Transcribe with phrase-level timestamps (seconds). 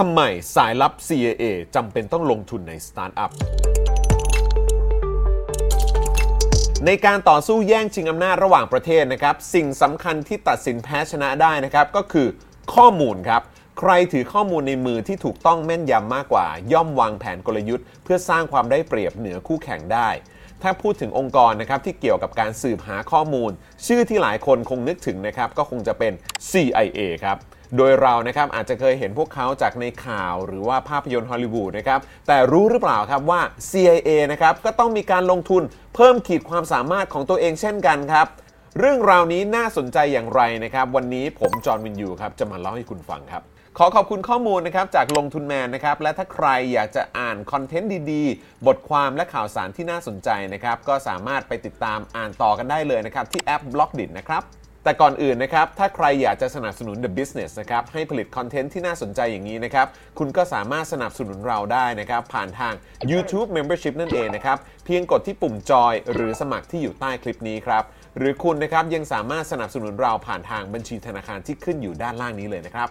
[0.00, 0.22] ทำไม
[0.54, 3.30] สายลับ CIA จำเป็นต้องลงทุนในสตาร์ทอัพ
[6.86, 12.26] ในการต่อสู้แย่งชิงอำนาจระหว่างประเทศนะครับ สิ่งสำคัญที่ตัดสินแพ้ชนะได้นะครับก็คือ
[12.74, 13.42] ข้อมูลครับ
[13.78, 20.08] ใครถือข้อมูลในมือที่ถูกต้องแม่นยำมากกว่า ย่อมวางแผนกลยุทธ์ เพื่อสร้างความได้เปรียบเหนือคู่แข่งได้
[20.62, 23.50] ถ้าพูดถึงองค์กรนะครับที่เกี่ยวกับการสืบหาข้อมูล
[23.86, 26.12] ชื่อที่หลายคนคงนึกถึงนะครับก็คงจะเป็น
[26.50, 27.38] CIA ครับ
[27.76, 35.62] โดยเรานะครับอาจจะเคยเห็นพวกเขาจากในข่าวหรือว่าภาพยนตร์ฮอลลีวูดนะครับแต่รู้หรือเปล่าครับว่า CIA นะครับก็ต้องมีการลงทุน
[35.94, 38.26] เพิ่มขีดความสามารถของตัวเองเช่นกันครับ
[38.78, 43.42] เรื่องราวนี้น่าสนใจอย่างไรนะครับวันนี้ผมจอห์นวิญญูครับจะมาเล่าให้คุณฟังครับ
[43.78, 54.44] ขอขอบคุณข้อมูลนะครับจากลงทุนแมนนะครับและถ้าใครอยากจะอ่านคอนเทนต์ดีๆ บทความและข่าวสารที่น่าสนใจนะครับก็สามารถไปติดตามอ่านต่อกันได้เลยนะครับที่แอป b ล็อกดินะครับ
[54.84, 59.86] แต่ก่อนอื่นนะครับ ถ้าใครอยากจะสนับสนุน The Business นะครับ ให้ผลิตคอนเทนต์ที่น่าสนใจอย่างนี้นะครับ
[60.18, 62.74] คุณก็สามารถสนับสนุนเราได้นะครับ ผ่านทาง
[63.10, 67.82] YouTube Membership นั่นเองนะครับ เพียงกดที่ปุ่มจอยหรือสมัครที่อยู่ใต้คลิปนี้ครับ
[68.18, 72.88] หรือคุณนะครับยังสามารถสนับสนุนเราผ่านทางบัญชีธนาคารที่ขึ้นอยู่ด้านล่างนี้เลยนะครับ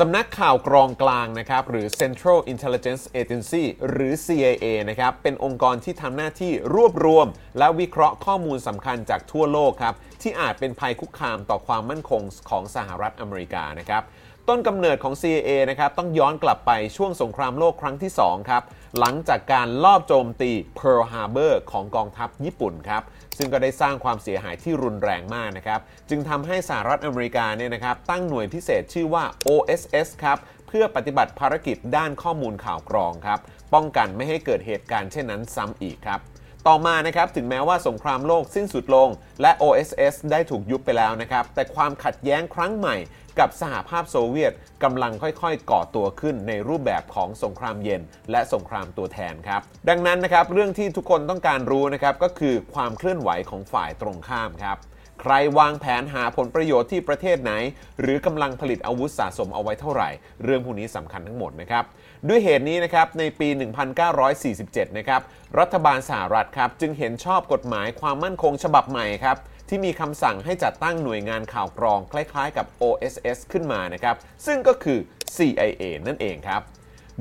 [0.00, 7.26] สำนักข่าวกรองกลางนะครับหรือ Central Intelligence Agency หรือ CIA นะครับเป็นองค์กรที่ทำหน้าที่รวบรวม
[7.58, 14.02] และวิเคราะห์ข้อมูลสำคัญจากทั่วโลกครับที่อาจเป็นภัยคุกคามต่อความมั่นคงของสหรัฐอเมริกานะครับ
[14.48, 18.62] ต้นกำเนิดของ CIA นะครับต้องย้อนกลับไปช่วงสงครามโลกครั้งที่ 2 ครับ
[18.98, 23.02] หลังจากการลอบโจมตี Pearl Harbor ของกองทัพญี่ปุ่นครับ
[23.38, 33.38] ซึ่งก็ได้สร้างความเสียหายที่รุนแรงมากนะครับ จึงทำให้สหรัฐอเมริกาเนี่ยนะครับตั้งหน่วยพิเศษชื่อว่า OSS ครับ เพื่อปฏิบัติภารกิจด้านข้อมูลข่าวกรองครับ
[33.74, 36.20] ป้องกันไม่ให้เกิดเหตุการณ์เช่นนั้นซ้ำอีกครับ
[36.68, 39.08] ต่อมานะครับถึงแม้ว่าสงครามโลกสิ้นสุดลง
[39.42, 42.96] และ OSS ได้ถูกยุบไปแล้วนะครับ แต่ความขัดแย้งครั้งใหม่
[43.38, 54.78] กับสหภาพโซเวียตกำลังค่อยๆ ก่อตัวขึ้นในรูปแบบของสงครามเย็น และสงครามตัวแทนครับ ดังนั้นนะครับเรื่องที่ทุกคนต้องการรู้นะครับก็คือความเคลื่อนไหวของฝ่ายตรงข้ามครับ
[55.20, 57.52] ใครวางแผนหาผลประโยชน์ที่ประเทศไหน
[58.00, 60.08] หรือกำลังผลิตอาวุธสะสมเอาไว้เท่าไหร่
[60.42, 61.84] เรื่องพวกนี้สำคัญทั้งหมดนะครับ
[62.28, 63.48] ด้วยเหตุนี้นะครับในปี
[64.22, 65.20] 1947 นะครับ
[65.58, 69.36] รัฐบาลสหรัฐครับจึงเห็นชอบกฎหมายความมั่นคงฉบับใหม่ครับ
[69.68, 74.16] ที่มีคำสั่งให้จัดตั้งหน่วยงานข่าวกรองคล้ายๆ กับ OSS ขึ้นมานะครับ
[74.46, 74.98] ซึ่งก็คือ
[75.36, 76.62] CIA นั่นเองครับ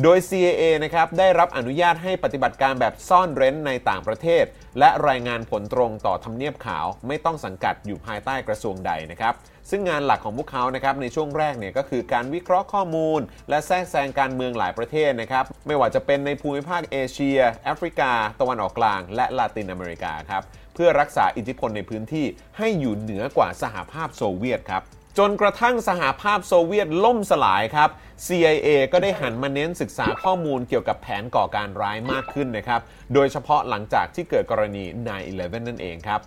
[0.02, 4.46] โดย CIA นะครับได้รับอนุญาตให้ปฏิบัติการแบบซ่อนเร้นในต่างประเทศ
[4.80, 9.34] และรายงานผลตรงต่อทำเนียบขาว ไม่ต้องสังกัดอยู่ภายใต้กระทรวงใดนะครับ
[9.70, 20.44] ซึ่งงานหลักของพวกเขานะครับในช่วงแรกเนี่ยก็คือการวิเคราะห์ข้อมูล และแทรกแซงการเมืองหลายประเทศนะครับไม่ว่าจะเป็นในภูมิภาคเอเชีย แอฟริกา ตะวันออกกลาง และลาตินอเมริกาครับ
[20.74, 22.26] เพื่อรักษาอิทธิพลในพื้นที่
[22.58, 24.84] ให้อยู่เหนือกว่าสหภาพโซเวียตครับ
[25.18, 27.90] จนกระทั่งสหภาพโซเวียตล่มสลายครับ
[28.28, 32.82] CIA ก็ได้หันมาเน้นศึกษาข้อมูลเกี่ยวกับแผนก่อการร้ายมากขึ้นนะครับ
[33.14, 34.84] โดยเฉพาะหลังจากที่เกิดกรณี
[35.26, 36.22] 9-11 นั่นเองครับ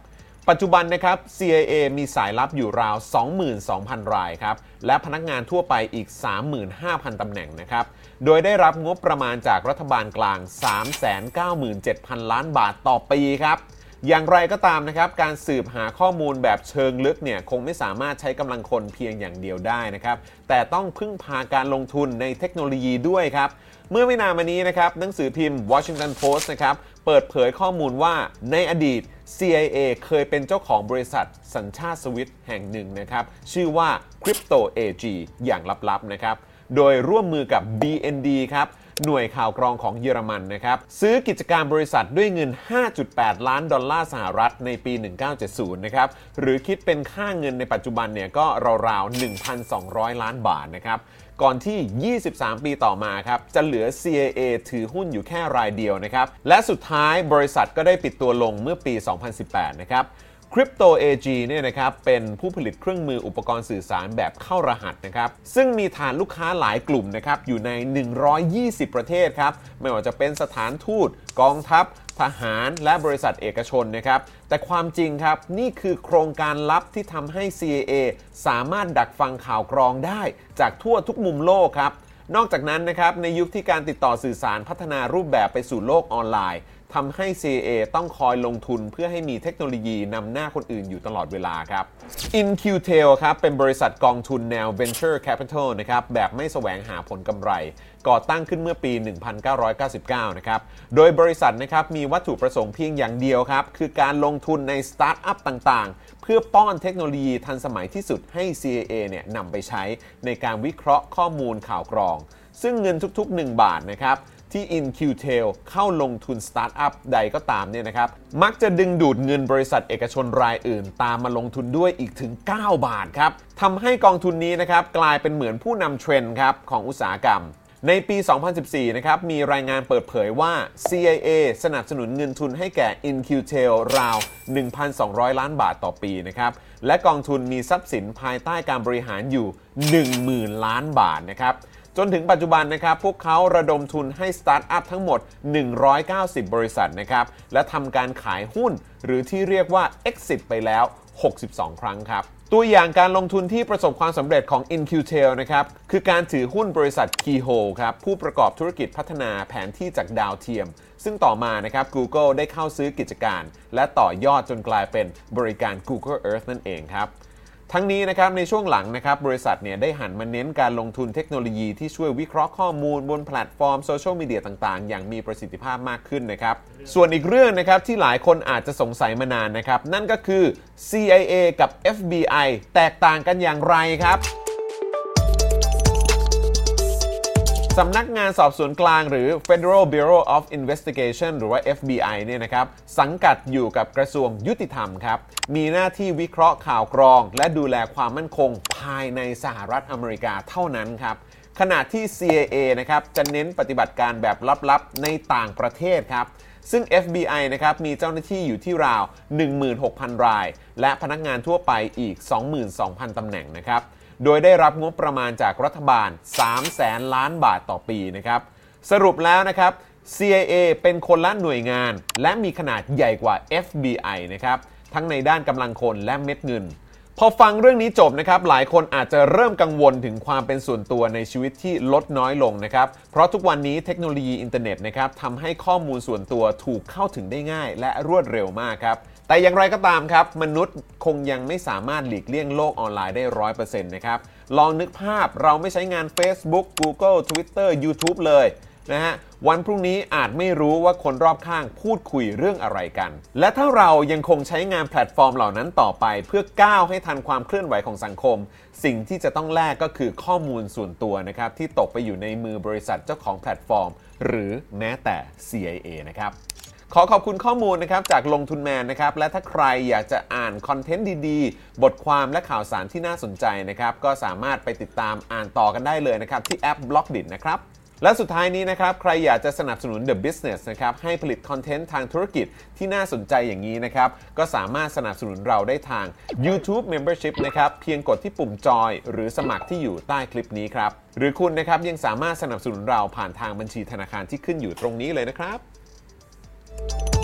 [0.48, 2.96] ปัจจุบันนะครับ CIA มีสายลับอยู่ราว
[3.54, 4.56] 22,000 รายครับ
[4.86, 6.08] และพนักงานทั่วไปอีก
[6.64, 7.84] 35,000 ตำแหน่งนะครับ
[8.24, 10.38] โดยได้รับงบประมาณจากรัฐบาลกลาง
[11.54, 13.58] 397,000 ล้านบาทต่อปีครับ
[14.08, 20.16] อย่างไรก็ตามนะครับ การสืบหาข้อมูลแบบเชิงลึกเนี่ยคงไม่สามารถใช้กำลังคนเพียงอย่างเดียวได้นะครับ
[20.48, 23.50] แต่ต้องพึ่งพาการลงทุนในเทคโนโลยีด้วยครับ
[23.90, 26.74] เมื่อไม่นานมานี้นะครับหนังสือพิมพ์ Washington Post นะครับ
[27.06, 28.14] เปิดเผยข้อมูลว่า
[28.52, 29.02] ในอดีต
[29.36, 33.88] CIA เคยเป็นเจ้าของบริษัทสัญชาติสวิตแห่งหนึ่งนะครับ ชื่อว่า
[34.22, 35.04] Crypto AG
[35.44, 36.36] อย่างลับๆนะครับ
[36.76, 38.68] โดยร่วมมือกับ BND ครับ
[39.04, 42.50] หน่วยข่าวกรองของเยอรมันนะครับซื้อกิจการบริษัทด้วยเงิน
[42.94, 44.92] 5.8 ล้านดอลลาร์สหรัฐในปี
[45.38, 46.08] 1970 นะครับ
[46.40, 48.46] หรือคิดเป็นค่าเงินในปัจจุบันเนี่ยก็
[48.88, 49.20] ราวๆ
[49.62, 50.98] 1,200 ล้านบาทนะครับ
[51.42, 54.40] ก่อนที่ 23 ปีต่อมาครับ จะเหลือ CIA
[54.70, 58.94] ถือหุ้นอยู่แค่รายเดียวนะครับ และสุดท้ายบริษัทก็ได้ปิดตัวลงเมื่อปี
[59.38, 60.04] 2018 นะครับ
[60.58, 67.70] Crypto AG เนี่ยนะครับเป็นผู้ผลิตเครื่องมืออุปกรณ์สื่อสารแบบเข้ารหัสนะครับซึ่งมีฐานลูกค้าหลายกลุ่มนะครับอยู่ใน
[68.32, 71.08] 120 ประเทศครับไม่ว่าจะเป็นสถานทูต
[71.40, 71.84] กองทัพ
[72.20, 77.92] ทหารและบริษัทเอกชนนะครับ แต่ความจริงครับนี่คือโครงการลับที่ทำให้ CIA
[78.46, 80.22] สามารถดักฟังข่าวกรองได้
[80.60, 81.92] จากทั่วทุกมุมโลกครับ
[82.34, 86.62] นอกจากนั้นนะครับในยุคที่การติดต่อสื่อสารพัฒนารูปแบบไปสู่โลกออนไลน์
[87.00, 91.84] ทำให้ CIA ต้องคอยลงทุนเพื่อให้มีเทคโนโลยีนำหน้าคนอื่นอยู่ตลอดเวลาครับ
[92.40, 97.50] In-Q-Tel ครับเป็นบริษัทกองทุนแนว Venture Capital นะครับแบบไม่แสวงหาผลกำไร
[98.08, 98.92] ก่อตั้งขึ้นเมื่อปี
[99.64, 100.60] 1999 นะครับ
[100.94, 109.82] โดยบริษัทนะครับมีวัตถุประสงค์เพียงอย่างเดียวครับ คือการลงทุนในสตาร์ทอัพต่างๆ เพื่อป้อนเทคโนโลยีทันสมัยที่สุดให้ CIA เนี่ยนำไปใช้
[110.24, 112.18] ในการวิเคราะห์ข้อมูลข่าวกรอง
[112.62, 114.16] ซึ่งเงินทุกๆ 1 บาทนะครับ
[114.52, 118.08] ที่ In-Q-Tel เข้าลงทุนสตาร์ทอัพใดก็ตามเนี่ยนะครับ
[118.42, 127.42] มักจะดึงดูดเงินบริษัทเอกชนรายอื่น ตามมาลงทุนด้วยอีกถึง 9 บาทครับทำให้กองทุนนี้นะครับกลายเป็นเหมือนผู้นำเทรนด์ครับของอุตสาหกรรม
[127.88, 128.16] ในปี
[128.56, 130.52] 2014 นะครับ มีรายงานเปิดเผยว่า
[130.88, 131.28] CIA
[131.64, 134.16] สนับสนุนเงินทุนให้แก่ In-Q-Tel ราว
[134.78, 136.52] 1,200 ล้านบาทต่อปีนะครับ
[136.86, 139.46] และกองทุนมีทรัพย์สินภายใต้การบริหารอยู่
[140.06, 141.54] 10,000 ล้านบาทนะครับ
[141.98, 145.20] จนถึงปัจจุบันนะครับพวกเขาระดมทุนให้สตาร์ทอัพทั้งหมด
[145.86, 148.72] 190 บริษัทนะครับและทำการขายหุ้น
[149.04, 150.84] หรือที่เรียกว่า exit ไปแล้ว
[151.32, 160.66] 62 ครั้งครับตัวอย่างการลงทุนที่ประสบความสำเร็จของ InQtail นะครับ คือการถือหุ้นบริษัท Keyhole ครับ ผู้ประกอบธุรกิจพัฒนาแผนที่จากดาวเทียม
[161.04, 163.42] ซึ่งต่อมานะครับ Google ได้เข้าซื้อกิจการ
[163.74, 165.06] และต่อยอดจนกลายเป็น
[165.36, 167.08] บริการ Google Earth นั่นเองครับ
[167.78, 176.56] ทั้งนี้นะครับในช่วงหลังนะครับบริษัทเนี่ยได้หันมาเน้นการลงทุนเทคโนโลยีที่ช่วยวิเคราะห์ข้อมูลบนแพลตฟอร์มโซเชียลมีเดียต่างๆ อย่างมีประสิทธิภาพมากขึ้นนะครับ
[176.94, 180.44] ส่วนอีกเรื่องนะครับที่หลายคนอาจจะสงสัยมานานนะครับ นั่นก็คือ
[180.90, 184.18] CIA กับ FBI แตกต่างกันอย่างไรครับ
[187.80, 192.66] สำนักงานสอบสวนกลางหรือ Federal Bureau of Investigation หรือว่า FBI เนี่ยนะครับ
[192.98, 195.18] สังกัดอยู่กับกระทรวงยุติธรรมครับ
[195.54, 201.16] มีหน้าที่วิเคราะห์ข่าวกรอง และดูแลความมั่นคงภายในสหรัฐอเมริกาเท่านั้นครับ
[201.60, 204.36] ขณะที่ CIA นะครับจะเน้นปฏิบัติการแบบ
[204.70, 206.26] ลับๆ ในต่างประเทศครับ
[206.70, 209.02] ซึ่ง FBI นะครับมีเจ้าหน้าที่อยู่ที่ราว
[209.62, 210.46] 16,000 ราย
[210.80, 212.16] และพนักงานทั่วไปอีก
[212.66, 213.82] 22,000 ตำแหน่งนะครับ
[214.24, 216.08] โดยได้รับงบประมาณจากรัฐบาล
[216.42, 218.40] 3 แสนล้านบาทต่อปีนะครับ
[218.90, 219.72] สรุปแล้วนะครับ
[220.16, 221.92] CIA เป็นคนละหน่วยงาน
[222.22, 223.34] และมีขนาดใหญ่กว่า
[223.64, 224.58] FBI นะครับ
[224.94, 226.64] ทั้งในด้านกำลังคนและเม็ดเงิน
[227.18, 238.96] พอฟังเรื่องนี้จบนะครับ หลายคนอาจจะเริ่มกังวลถึงความเป็นส่วนตัวในชีวิตที่ลดน้อยลงนะครับ เพราะทุกวันนี้เทคโนโลยีอินเทอร์เน็ตนะครับทำให้ข้อมูลส่วนตัวถูกเข้าถึงได้ง่าย และรวดเร็วมากครับ
[239.28, 244.18] แต่อย่างไรก็ตามครับ มนุษย์คงยังไม่สามารถหลีกเลี่ยงโลกออนไลน์ได้ร้อยเปอร์เซ็นต์นะครับ
[244.58, 248.46] ลองนึกภาพเราไม่ใช้งาน Facebook Google Twitter YouTube เลย
[248.92, 249.14] นะฮะ
[249.48, 258.38] วันพรุ่งนี้อาจไม่รู้ว่าคนรอบข้างพูดคุยเรื่องอะไรกัน และถ้าเรายังคงใช้งานแพลตฟอร์มเหล่านั้นต่อไป เพื่อก้าวให้ทันความเคลื่อนไหวของสังคม
[258.84, 263.90] สิ่งที่จะต้องแลกก็คือข้อมูลส่วนตัวนะครับที่ตกไปอยู่ในมือบริษัทเจ้าของแพลตฟอร์ม
[264.24, 265.16] หรือแม้แต่
[265.48, 266.32] CIA นะครับ
[266.98, 277.58] ขอขอบคุณข้อมูลนะครับจากลงทุนแมนนะครับ และถ้าใครอยากจะอ่านคอนเทนต์ดีๆ บทความและข่าวสารที่น่าสนใจนะครับ ก็สามารถไปติดตามอ่านต่อกันได้เลยนะครับ ที่แอป b l o k d i t นะครับ
[278.02, 282.46] และสุดท้ายนี้นะครับ ใครอยากจะสนับสนุน The Business นะครับ ให้ผลิตคอนเทนต์ทางธุรกิจ
[282.78, 284.08] ที่น่าสนใจอย่างนี้นะครับ
[284.38, 286.06] ก็สามารถสนับสนุนเราได้ทาง
[286.46, 295.75] YouTube Membership นะครับ เพียงกดที่ปุ่มจอย หรือสมัครที่อยู่ใต้คลิปนี้ครับ หรือคุณนะครับยังสามารถสนับสนุนเราผ่านทางบัญชีธนาคารที่ขึ้นอยู่ตรงนี้เลยนะครับ
[296.78, 297.15] you